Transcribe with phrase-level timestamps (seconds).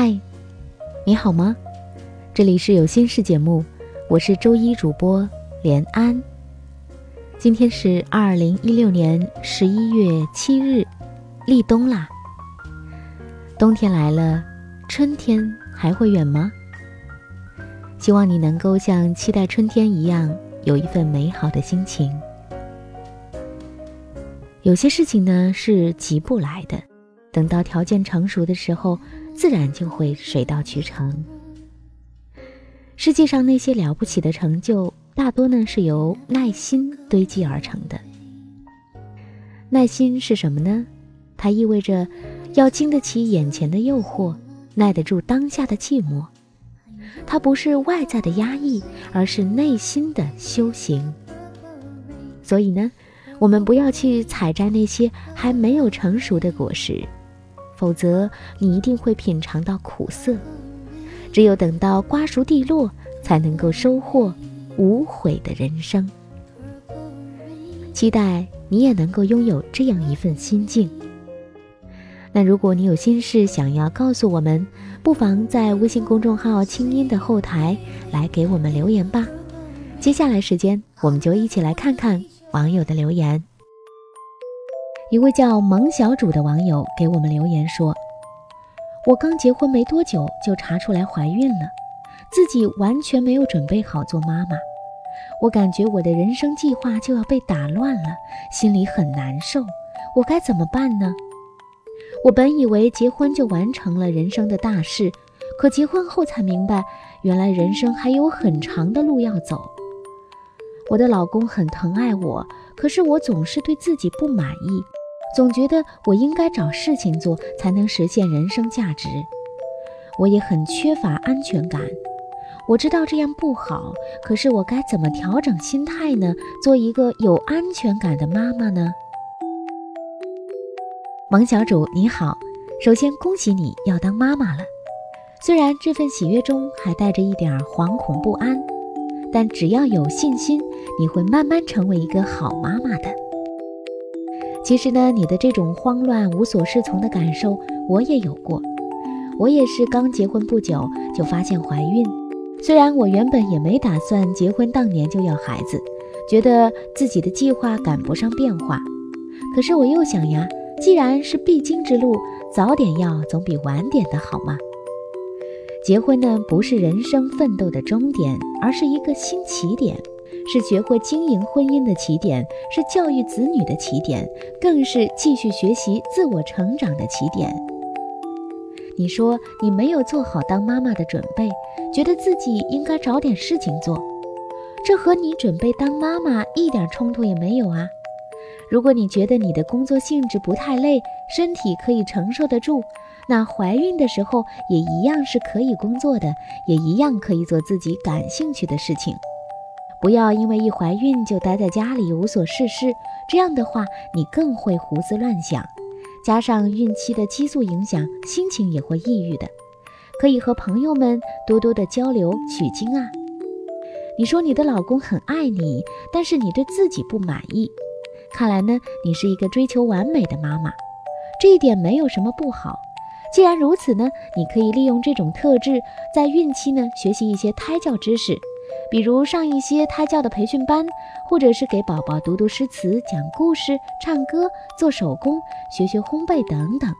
[0.00, 0.16] 嗨，
[1.04, 1.56] 你好吗？
[2.32, 3.64] 这里是有心事节目，
[4.08, 5.28] 我是周一主播
[5.60, 6.22] 连安。
[7.36, 10.86] 今天是二零一六年十一月七日，
[11.48, 12.08] 立冬啦。
[13.58, 14.40] 冬天来了，
[14.88, 16.52] 春天还会远吗？
[17.98, 22.08] 希望你能够像期待春天一样，有一份美好的心情。
[24.62, 26.80] 有些事情呢是急不来的，
[27.32, 28.96] 等到条件成熟的时候。
[29.38, 31.24] 自然就会水到渠成。
[32.96, 38.00] 世界上那些了不起的成就，大多呢是由耐心堆积而成的。
[39.70, 40.84] 耐心是什么呢？
[41.36, 42.08] 它意味着
[42.54, 44.34] 要经得起眼前的诱惑，
[44.74, 46.26] 耐得住当下的寂寞。
[47.24, 51.14] 它不是外在的压抑，而是内心的修行。
[52.42, 52.90] 所以呢，
[53.38, 57.06] 我们不要去采摘那些还没有成熟的果实。
[57.78, 58.28] 否则，
[58.58, 60.34] 你一定会品尝到苦涩。
[61.32, 62.90] 只有等到瓜熟蒂落，
[63.22, 64.34] 才能够收获
[64.76, 66.10] 无悔的人生。
[67.92, 70.90] 期待你也能够拥有这样一份心境。
[72.32, 74.66] 那如果你有心事想要告诉我们，
[75.02, 77.76] 不妨在微信公众号“清音”的后台
[78.10, 79.24] 来给我们留言吧。
[80.00, 83.47] 接下来时间，我们就一起来看看网友的留言。
[85.10, 87.94] 一位叫萌小主的网友给我们留言说
[89.08, 91.70] ：“我刚结婚没多久就查出来怀孕了，
[92.30, 94.58] 自己完全没有准备好做妈妈，
[95.40, 98.10] 我感觉我的人生计划就要被打乱了，
[98.52, 99.60] 心里很难受。
[100.14, 101.14] 我该怎么办呢？
[102.22, 105.10] 我本以为结婚就完成了人生的大事，
[105.58, 106.84] 可结婚后才明白，
[107.22, 109.58] 原来人生还有很长的路要走。
[110.90, 114.84] 我的老公很疼爱我，可是我总是对自己不满意。”
[115.36, 119.08] 总觉得我应该找事情做才能实现人生价值，
[120.18, 121.80] 我也很缺乏安全感。
[122.66, 126.34] 我知道这样不好，可是我该怎么调整心态呢？
[126.62, 128.92] 做一个有安全感的妈妈呢？
[131.30, 132.36] 萌小主你好，
[132.84, 134.64] 首先恭喜你要当妈妈了，
[135.40, 138.60] 虽然这份喜悦中还带着一点惶恐不安，
[139.32, 140.60] 但只要有信心，
[140.98, 143.27] 你会慢慢成为一个好妈妈的。
[144.68, 147.58] 其实呢，你的这种慌乱、无所适从的感受，
[147.88, 148.60] 我也有过。
[149.38, 150.86] 我也是刚结婚不久
[151.16, 152.04] 就发现怀孕，
[152.62, 155.80] 虽然我原本也没打算结婚当年就要孩子，
[156.28, 158.78] 觉得自己的计划赶不上变化。
[159.56, 160.46] 可是我又想呀，
[160.82, 162.14] 既然是必经之路，
[162.54, 164.58] 早点要总比晚点的好嘛。
[165.82, 169.96] 结婚呢，不是人生奋斗的终点，而是一个新起点。
[170.50, 174.26] 是学会经营婚姻的起点，是教育子女的起点，
[174.60, 177.54] 更是继续学习自我成长的起点。
[178.96, 181.48] 你说你没有做好当妈妈的准备，
[181.94, 183.96] 觉得自己应该找点事情做，
[184.84, 187.88] 这和你准备当妈妈一点冲突也没有啊。
[188.70, 191.00] 如果你觉得你的工作性质不太累，
[191.36, 192.82] 身体可以承受得住，
[193.28, 196.34] 那怀孕的时候也一样是可以工作的，
[196.66, 199.14] 也一样可以做自己感兴趣的事情。
[200.00, 202.94] 不要因为一怀孕就待在家里无所事事，
[203.28, 205.64] 这样的话你更会胡思乱想，
[206.24, 209.48] 加上孕期的激素影响，心情也会抑郁的。
[210.20, 213.10] 可以和朋友们多多的交流取经啊。
[214.18, 215.82] 你说你的老公很爱你，
[216.12, 217.70] 但是你对自己不满意，
[218.32, 220.72] 看来呢你是一个追求完美的妈妈，
[221.40, 222.76] 这一点没有什么不好。
[223.32, 225.80] 既然如此呢，你可以利用这种特质，
[226.14, 228.38] 在孕期呢学习一些胎教知识。
[228.90, 230.86] 比如上一些胎教的培训班，
[231.28, 235.38] 或者是给宝宝读读诗词、讲故事、唱歌、做手工、
[235.70, 236.90] 学学烘焙等等，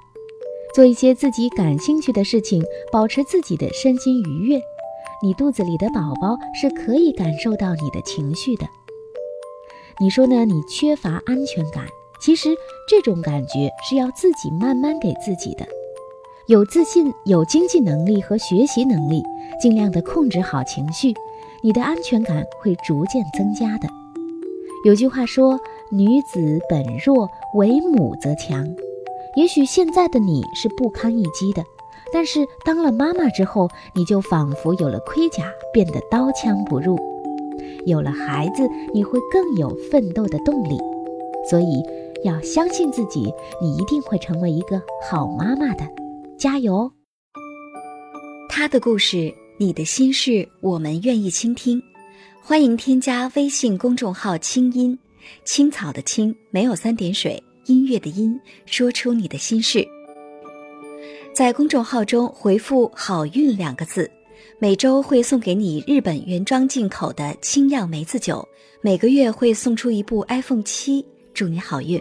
[0.75, 2.63] 做一些自己感兴趣的事情，
[2.93, 4.61] 保持自己的身心愉悦。
[5.23, 8.67] 你肚子里的宝宝是可以感受到你的情绪的。
[9.99, 10.45] 你说呢？
[10.45, 11.85] 你缺乏安全感，
[12.21, 12.51] 其实
[12.89, 15.67] 这种感觉是要自己慢慢给自己的。
[16.47, 19.23] 有自信、有经济能力和学习能力，
[19.61, 21.15] 尽量的控制好情绪。
[21.63, 23.89] 你的安全感会逐渐增加的。
[24.85, 25.59] 有句话说
[25.91, 28.67] ：“女子本弱，为母则强。”
[29.37, 31.65] 也许现在的你是不堪一击的，
[32.13, 36.97] 但是当了妈妈之后，你就仿佛有了盔甲，变得刀枪不入。
[37.87, 40.79] 有了孩子，你会更有奋斗的动力。
[41.49, 41.83] 所以
[42.25, 45.85] 要相信自己，你一定会成为一个好妈妈的。
[46.39, 46.93] 加油！
[48.49, 49.35] 他的故事。
[49.61, 51.83] 你的心事，我们愿意倾听。
[52.41, 54.97] 欢迎添加微信公众号“清音
[55.45, 59.85] 青草”的青没有三点水，音乐的音，说出你的心事。
[61.35, 64.09] 在公众号中回复“好运”两个字，
[64.61, 68.47] 每周会送给你日本原装进口的清酿梅子酒，
[68.81, 71.05] 每个月会送出一部 iPhone 七，
[71.35, 72.01] 祝你好运。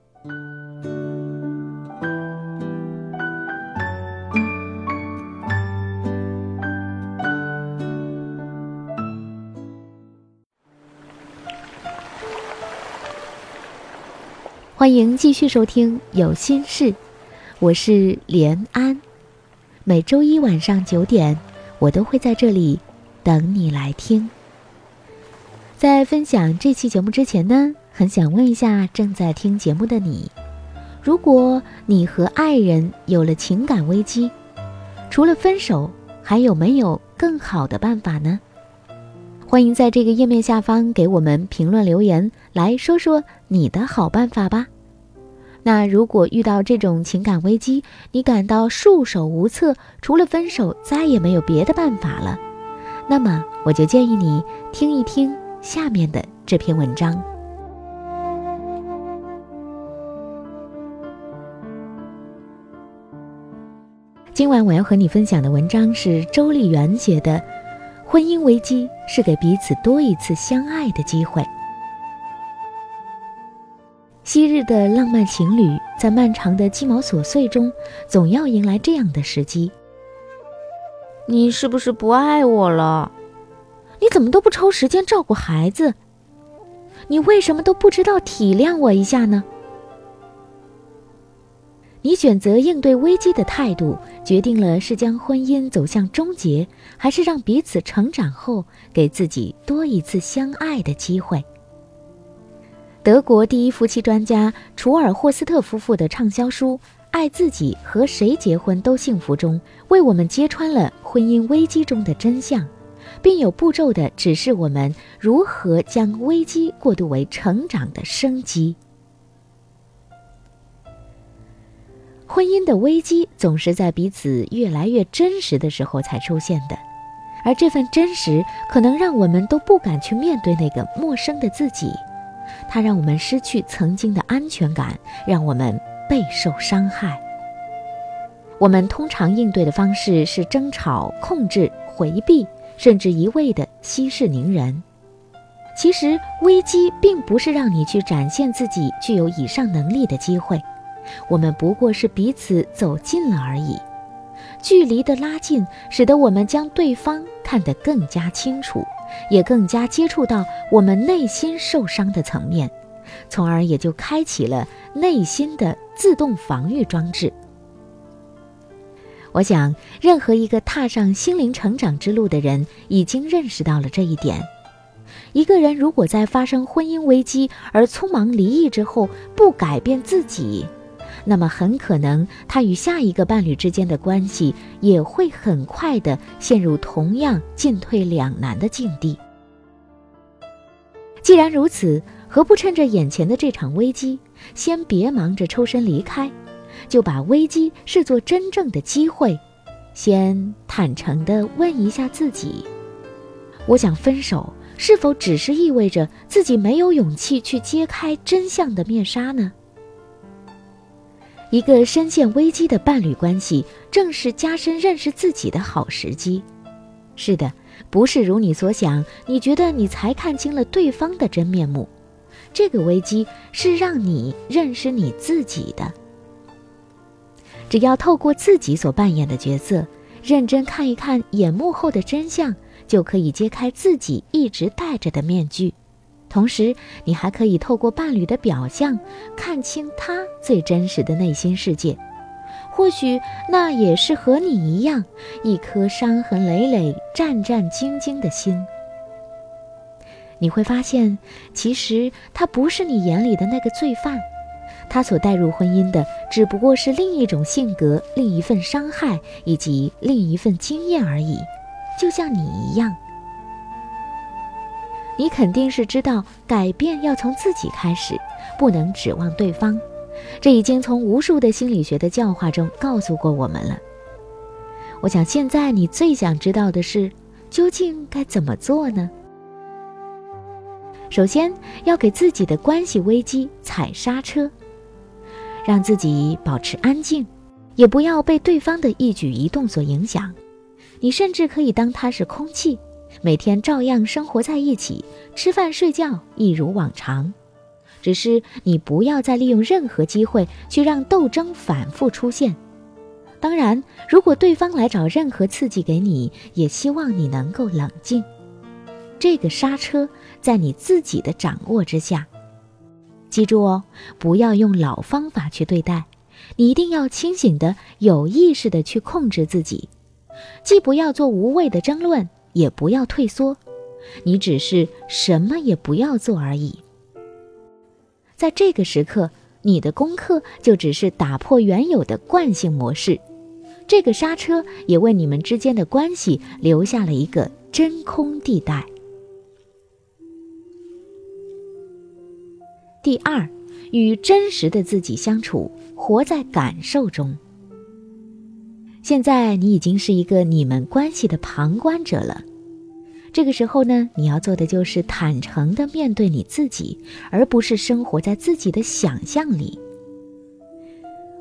[14.81, 16.85] 欢迎继续收听《有心事》，
[17.59, 18.99] 我是连安。
[19.83, 21.37] 每周一晚上九点，
[21.77, 22.79] 我都会在这里
[23.21, 24.27] 等你来听。
[25.77, 30.31] 在分享这期节目之前呢，很想问一下正在听节目的你：
[31.03, 34.31] 如果你和爱人有了情感危机，
[35.11, 35.91] 除了分手，
[36.23, 38.39] 还有没有更好的办法呢？
[39.47, 44.65] 欢迎在这个页面下方给我们评论留言，来说说你的好办法吧。
[45.63, 52.37] 那如果遇到这种情感危机，你感到束手无策，除了分手再也没有别的办法了，
[53.07, 55.31] 那么我就建议你听一听
[55.61, 57.21] 下面的这篇文章。
[64.33, 67.39] 今晚我要和你分享的文章是周丽媛写的。
[68.03, 71.45] 婚姻危机是给彼此多一次相爱的机会。
[74.23, 77.71] 昔日的浪漫情侣，在漫长的鸡毛琐碎中，
[78.07, 79.71] 总要迎来这样的时机：
[81.25, 83.11] 你是不是不爱我了？
[83.99, 85.95] 你怎么都不抽时间照顾孩子？
[87.07, 89.43] 你为什么都不知道体谅我一下呢？
[92.03, 101.43] 你选择应对危机的态度，决定了是将婚姻走向终结，还是让彼此成长后给自己多一次相爱的机会。
[103.03, 106.77] 德国第一夫妻专家楚尔霍斯特夫妇的畅销书
[107.09, 112.63] 《爱自己和谁结婚都幸福》中，为我们揭穿了婚姻危机中的真相，
[113.19, 118.75] 并有步骤地指示我们如何将危机过渡为成长的生机。
[122.27, 126.77] 婚姻的危机总是在彼此越来越真实的时候才出现的，
[127.43, 131.91] 而这份真实可能让我们都不敢去面对那个陌生的自己，
[132.73, 134.97] 它让我们失去曾经的安全感，
[135.27, 135.77] 让我们
[136.09, 137.21] 备受伤害。
[138.57, 142.47] 我们通常应对的方式是争吵、控制、回避，
[142.77, 144.81] 甚至一味的息事宁人。
[145.75, 150.61] 其实，危机并不是让你去展现自己具有以上能力的机会。
[151.27, 153.77] 我们不过是彼此走近了而已，
[154.61, 158.81] 距离的拉近，使得我们将对方看得更加清楚，
[159.29, 162.69] 也更加接触到我们内心受伤的层面，
[163.29, 167.31] 从而也就开启了内心的自动防御装置。
[169.33, 174.41] 我想，任何一个踏上心灵成长之路的人，已经认识到了这一点。
[175.31, 180.65] 一个人如果在发生婚姻危机而匆忙离异之后，不改变自己，
[181.23, 189.17] 那么很可能，他与下一个伴侣之间的关系也会很快的陷入同样进退两难的境地。
[191.21, 194.17] 既然如此，何不趁着眼前的这场危机，
[194.55, 196.29] 先别忙着抽身离开，
[196.89, 199.39] 就把危机视作真正的机会，
[199.93, 202.65] 先坦诚的问一下自己：
[203.67, 209.51] 我想分手，是否只是意味着自己没有勇气去揭开真相的面纱呢？
[211.51, 216.41] 一个深陷危机的伴侣关系，正是加深认识自己的好时机。
[217.17, 217.51] 是的，
[217.89, 221.87] 不是如你所想，你觉得你才看清了对方的真面目。
[222.53, 225.93] 这个危机是让你认识你自己的。
[227.69, 229.85] 只要透过自己所扮演的角色，
[230.23, 232.55] 认真看一看掩幕后的真相，
[232.87, 235.73] 就可以揭开自己一直戴着的面具，
[236.31, 236.73] 同时
[237.03, 238.97] 你还可以透过伴侣的表象，
[239.35, 241.97] 看清他最真实的内心世界。
[242.71, 243.19] 或许
[243.49, 245.03] 那也是和你一样，
[245.43, 248.57] 一颗伤痕累累、战战兢兢的心。
[250.39, 251.17] 你会发现，
[251.53, 254.17] 其实他不是你眼里的那个罪犯，
[254.89, 261.37] 他所带入婚姻的只不过是另一种性格、另一份伤害以及另一份经验而已，
[261.99, 262.95] 就像你一样。
[265.21, 268.17] 你肯定是知道，改变要从自己开始，
[268.57, 269.79] 不能指望对方。
[270.39, 273.77] 这已经从无数的心理学的教化中告诉过我们了。
[274.99, 277.11] 我想现在你最想知道的是，
[277.51, 279.07] 究竟该怎么做呢？
[281.11, 284.49] 首先要给自己的关系危机踩刹车，
[285.63, 287.23] 让自己保持安静，
[287.75, 290.33] 也不要被对方的一举一动所影响。
[290.99, 292.79] 你甚至可以当他是空气，
[293.21, 297.33] 每天照样生活在一起，吃饭睡觉一如往常。
[298.01, 302.55] 只是你不要再利用任何机会去让斗争反复出现。
[303.39, 308.23] 当然，如果对方来找任何刺激给你，也希望你能够冷静。
[309.19, 310.09] 这个刹车
[310.41, 312.25] 在你自己的掌握之下。
[313.29, 313.83] 记住哦，
[314.17, 316.05] 不要用老方法去对待，
[316.55, 319.89] 你一定要清醒的、有意识的去控制自己，
[320.63, 323.57] 既不要做无谓的争论，也不要退缩，
[324.23, 326.79] 你只是什么也不要做而已。
[328.35, 329.29] 在这个时刻，
[329.61, 333.19] 你的功课就只是打破原有的惯性模式，
[333.87, 338.85] 这个刹车也为你们之间的关系留下了一个真空地带。
[343.03, 343.49] 第二，
[343.91, 347.37] 与真实的自己相处，活在感受中。
[349.11, 352.41] 现在你已经是一个你们关系的旁观者了。
[353.33, 356.97] 这个时候呢，你要做的就是坦诚的面对你自己，
[357.29, 359.77] 而不是生活在自己的想象里。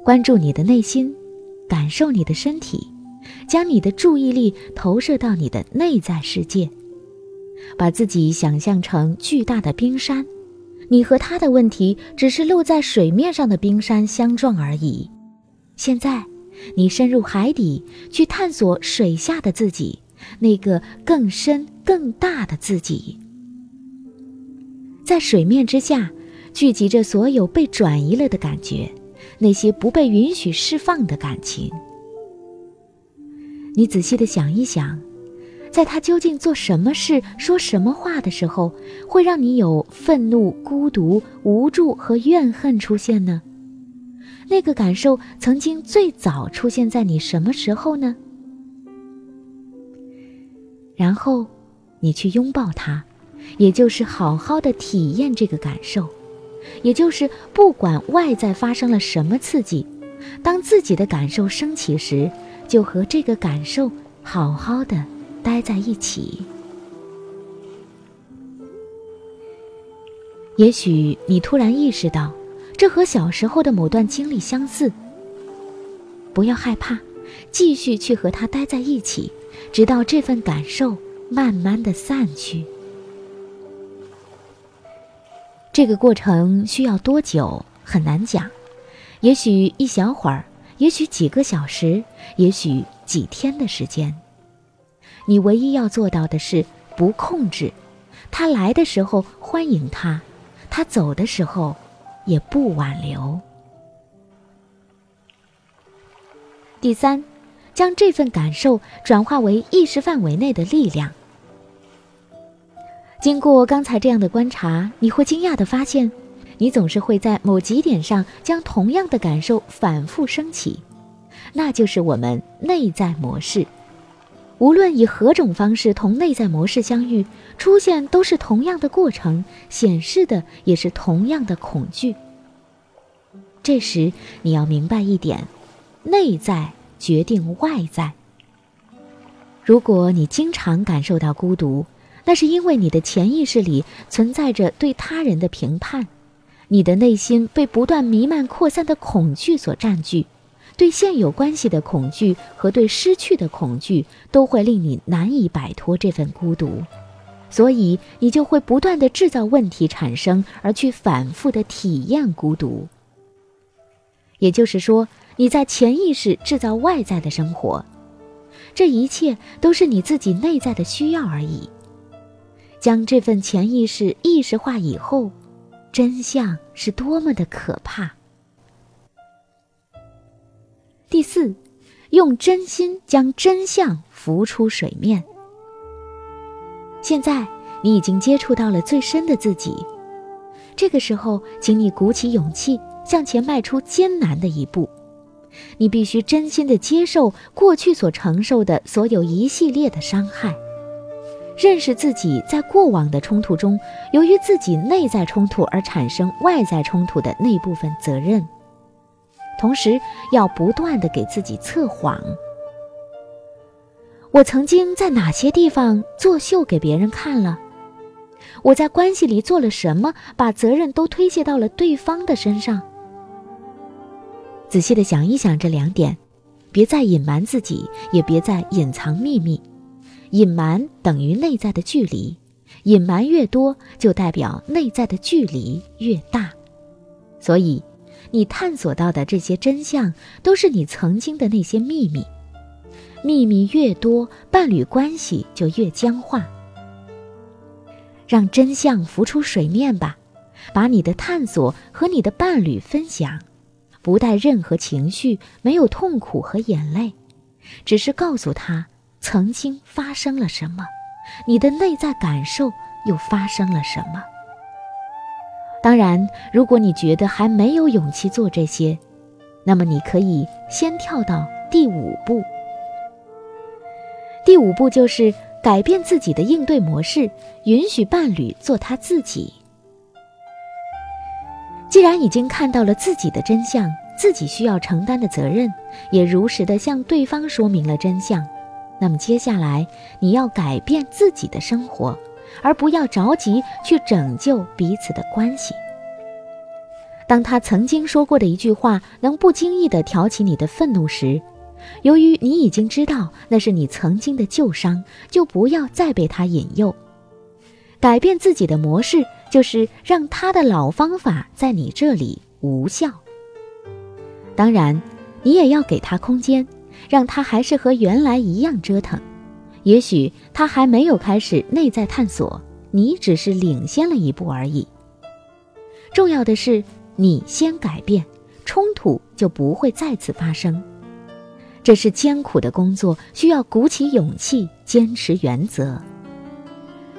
[0.03, 1.15] 关注你的内心，
[1.69, 2.85] 感受你的身体，
[3.49, 6.69] 将你的注意力投射到你的内在世界，
[7.79, 10.27] 把自己想象成巨大的冰山，
[10.89, 15.09] 你和他的问题只是露在水面上的冰山相撞而已。
[15.77, 16.25] 现在，
[16.77, 19.99] 你深入海底去探索水下的自己。
[20.39, 23.19] 那个更深、更大的自己，
[25.03, 26.11] 在水面之下
[26.53, 28.93] 聚集着所有被转移了的感觉，
[29.39, 31.71] 那些不被允许释放的感情。
[33.75, 35.01] 你仔细的想一想，
[35.73, 38.75] 在他究竟做什么事、说什么话的时候，
[39.09, 43.41] 会让你有愤怒、孤独、无助和怨恨出现呢？
[44.51, 48.17] 那个感受曾经最早出现在你什么时候呢？
[50.97, 51.47] 然后，
[52.01, 53.05] 你去拥抱它，
[53.59, 56.09] 也就是好好的体验这个感受，
[56.83, 59.87] 也就是不管外在发生了什么刺激，
[60.43, 62.29] 当自己的感受升起时，
[62.67, 63.89] 就和这个感受
[64.21, 65.03] 好好的
[65.45, 66.43] 待在一起。
[70.57, 72.31] 也许你突然意识到，
[72.81, 74.91] 这和小时候的某段经历相似。
[76.33, 76.99] 不要害怕，
[77.53, 79.31] 继续去和他待在一起。
[79.71, 80.97] 直到这份感受
[81.31, 82.65] 慢慢的散去，
[85.75, 88.51] 这个过程需要多久很难讲，
[89.21, 90.47] 也许一小会儿，
[90.79, 92.03] 也许几个小时，
[92.37, 94.15] 也许几天的时间。
[95.27, 96.65] 你唯一要做到的是
[96.97, 97.71] 不控制，
[98.31, 100.23] 他来的时候欢迎他，
[100.71, 101.77] 他走的时候
[102.31, 103.39] 也不挽留。
[106.81, 107.23] 第三。
[107.73, 111.11] 将这份感受转化为意识范围内的力量。
[113.23, 116.11] 经过刚才这样的观察，你会惊讶的发现，
[116.59, 120.83] 你总是会在某几点上将同样的感受反复升起，
[121.55, 123.67] 那就是我们内在模式。
[124.61, 127.27] 无论以何种方式同内在模式相遇，
[127.59, 132.15] 出现都是同样的过程，显示的也是同样的恐惧。
[133.63, 134.13] 这时
[134.43, 135.49] 你要明白一点，
[136.05, 136.73] 内在。
[137.01, 138.13] 决定外在。
[139.65, 141.87] 如果你经常感受到孤独，
[142.27, 146.09] 那是因为你的潜意识里存在着对他人的评判，
[146.69, 150.27] 你的内心被不断弥漫扩散的恐惧所占据，
[150.81, 156.83] 对现有关系的恐惧和对失去的恐惧都会令你难以摆脱这份孤独，
[157.51, 162.89] 所以你就会不断的制造问题产生，而去反复的体验孤独。
[164.39, 165.07] 也就是说。
[165.37, 167.83] 你在潜意识制造外在的生活，
[168.75, 171.67] 这一切都是你自己内在的需要而已。
[172.79, 175.31] 将这份潜意识意识化以后，
[175.93, 178.11] 真相是多么的可怕。
[181.11, 181.53] 第四，
[182.11, 185.25] 用真心将真相浮出水面。
[187.03, 187.45] 现在
[187.83, 189.75] 你已经接触到了最深的自己，
[190.77, 194.89] 这个时候，请你鼓起勇气向前迈出艰难的一步。
[195.79, 200.55] 你必须真心的接受过去所承受的所有一系列的伤害。
[201.59, 203.81] 认识自己在过往的冲突中，
[204.13, 208.47] 由于自己内在冲突而产生外在冲突的那部分责任，
[209.61, 210.01] 同时
[210.33, 212.19] 要不断的给自己测谎。
[214.31, 217.59] 我曾经在哪些地方作秀给别人看了？
[218.63, 222.81] 我在关系里做了什么，把责任都推卸到了对方的身上？
[224.71, 226.17] 仔细的想一想这两点，
[226.73, 229.61] 别再隐瞒自己，也别再隐藏秘密。
[230.31, 232.35] 隐瞒等于内在的距离，
[232.85, 236.51] 隐瞒越多，就代表内在的距离越大。
[237.41, 237.83] 所以，
[238.31, 242.25] 你探索到的这些真相，都是你曾经的那些秘密。
[243.23, 246.47] 秘密越多，伴侣关系就越僵化。
[248.27, 250.17] 让真相浮出水面吧，
[250.73, 253.41] 把你的探索和你的伴侣分享，
[254.03, 257.13] 不带任何情绪，没有痛苦和眼泪，
[257.85, 258.87] 只是告诉他。
[259.23, 260.87] 曾经发生了什么？
[261.47, 262.73] 你的内在感受
[263.07, 264.25] 又发生了什么？
[265.83, 268.99] 当然，如果你觉得还没有勇气做这些，
[269.65, 272.43] 那么你可以先跳到第五步。
[274.45, 275.33] 第五步就是
[275.63, 277.31] 改变自己的应对模式，
[277.65, 279.53] 允许伴侣做他自己。
[281.89, 285.73] 既然已经看到了自己的真相，自己需要承担的责任，
[286.11, 288.47] 也如实的向对方说明了真相。
[289.01, 289.87] 那么接下来，
[290.19, 292.19] 你要改变自己的生活，
[292.63, 295.75] 而不要着急去拯救彼此的关系。
[297.27, 301.41] 当他曾经说过的一句话能不经意地挑起你的愤怒时，
[302.03, 306.95] 由于你已经知道那是你曾经的旧伤，就不要再被他引诱。
[308.01, 313.09] 改变自己的模式，就是让他的老方法在你这里无效。
[314.57, 315.01] 当然，
[315.43, 316.67] 你也要给他空间。
[317.09, 319.19] 让他还是和原来一样折腾，
[319.83, 324.87] 也许他还没有开始内在探索，你只是领先了一步而已。
[326.13, 326.83] 重要的是
[327.17, 328.25] 你先改变，
[328.65, 330.83] 冲突就不会再次发生。
[331.83, 336.01] 这是艰苦的工作，需要鼓起勇气，坚持原则。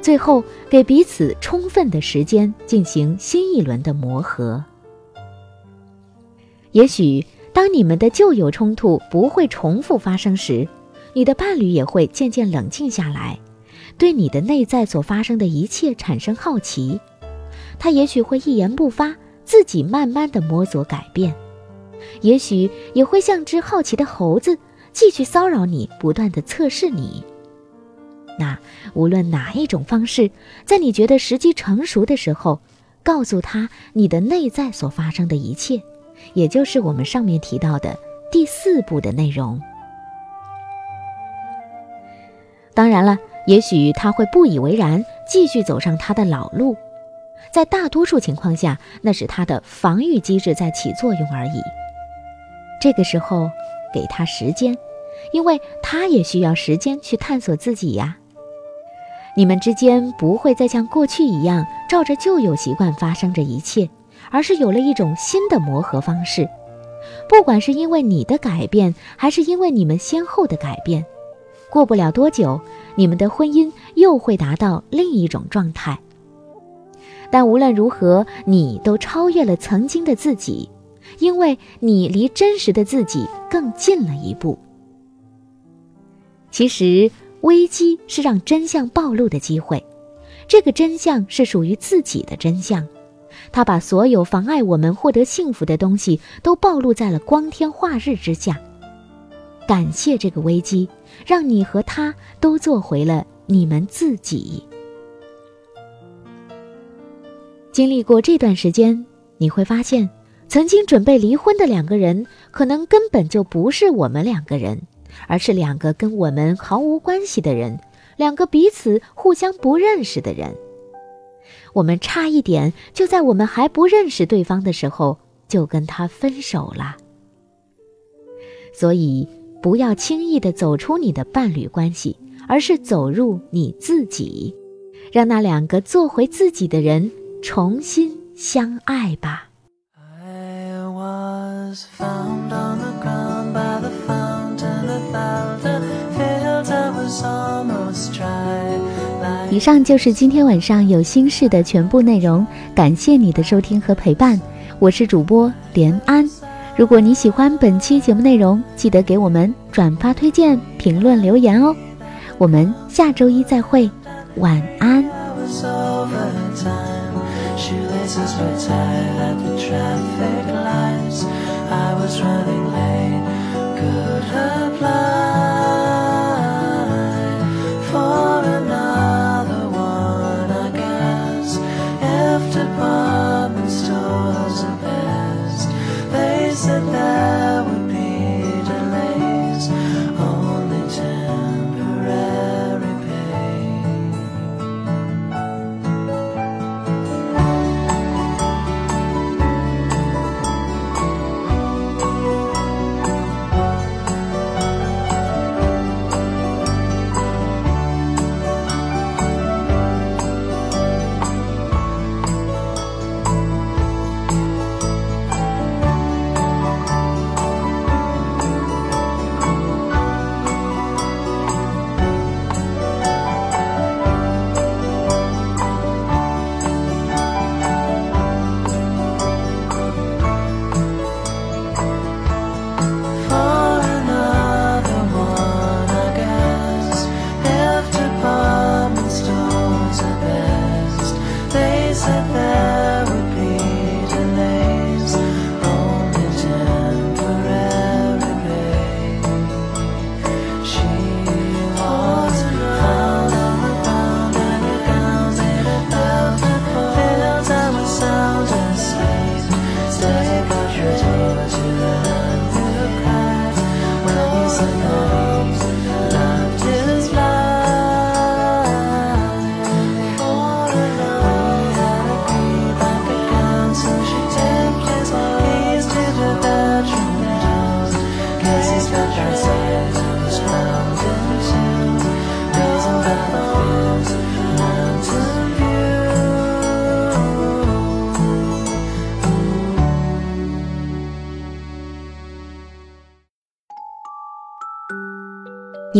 [0.01, 4.63] 最后，给彼此充分的时间进行新一轮的磨合。
[6.71, 7.25] 也许。
[7.53, 10.65] 当你们的旧有冲突不会重复发生时，
[11.13, 13.39] 你的伴侣也会渐渐冷静下来，
[13.97, 16.99] 对你的内在所发生的一切产生好奇。
[17.77, 21.33] 他也许会一言不发，自己慢慢的摸索改变；
[22.21, 24.57] 也许也会像只好奇的猴子，
[24.93, 27.23] 继续骚扰你，不断的测试你。
[28.39, 28.57] 那
[28.93, 30.31] 无论哪一种方式，
[30.65, 32.59] 在你觉得时机成熟的时候，
[33.03, 35.81] 告诉他你的内在所发生的一切。
[36.33, 37.97] 也就是我们上面提到的
[38.31, 39.59] 第四步的内容。
[42.81, 46.75] 当然了，也许他会不以为然，继续走上他的老路。
[47.51, 51.61] 在大多数情况下，那是他的防御机制在起作用而已。
[52.81, 53.51] 这个时候，
[53.93, 54.75] 给他时间，
[55.31, 58.17] 因为他也需要时间去探索自己呀。
[59.37, 63.87] 你们之间不会再像过去一样，照着旧有习惯发生着一切。
[64.31, 66.49] 而是有了一种新的磨合方式，
[67.29, 71.05] 不管是因为你的改变，还是因为你们先后的改变，
[71.71, 72.59] 过不了多久，
[72.95, 75.97] 你们的婚姻又会达到另一种状态。
[77.31, 80.69] 但无论如何，你都超越了曾经的自己，
[81.19, 84.59] 因为你离真实的自己更近了一步。
[86.51, 89.81] 其实，危机是让真相暴露的机会，
[90.49, 92.85] 这个真相是属于自己的真相。
[93.53, 98.59] 他把所有妨碍我们获得幸福的东西都暴露在了光天化日之下。
[99.67, 100.87] 感谢这个危机，
[101.25, 104.63] 让你和他都做回了你们自己。
[107.71, 109.05] 经历过这段时间，
[109.37, 110.09] 你会发现，
[110.49, 114.81] 曾经准备离婚的两个人，可能根本就不是我们两个人，
[115.27, 117.79] 而是两个跟我们毫无关系的人，
[118.17, 120.53] 两个彼此互相不认识的人。
[121.73, 126.97] 我们差一点就在我们还不认识对方的时候就跟他分手了。
[128.73, 129.27] 所以，
[129.61, 134.53] 不要轻易的走出你的伴侣关系，而是走入你自己，
[135.11, 137.11] 让那两个做回自己的人
[137.43, 139.47] 重新相爱吧。
[149.51, 154.39] 以上就是今天晚上有心事的全部内容，感谢你的收听和陪伴，
[154.79, 156.27] 我是主播连安。
[156.75, 161.75] 如果你喜欢本期节目内容，记得给我们转发、推荐、评论、留言哦。
[162.37, 163.89] 我们下周一再会，
[164.37, 165.03] 晚安。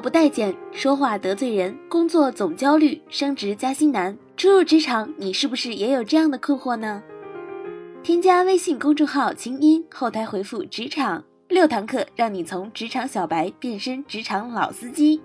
[0.00, 4.16] 不待见，说话得罪人，工作总焦虑，升职加薪难。
[4.36, 7.02] 初入职场，你是不是也有这样的困惑呢？
[8.02, 15.20] 添加微信公众号“清音”，后台回复“职场”，六堂课让你从职场小白变身职场老司机。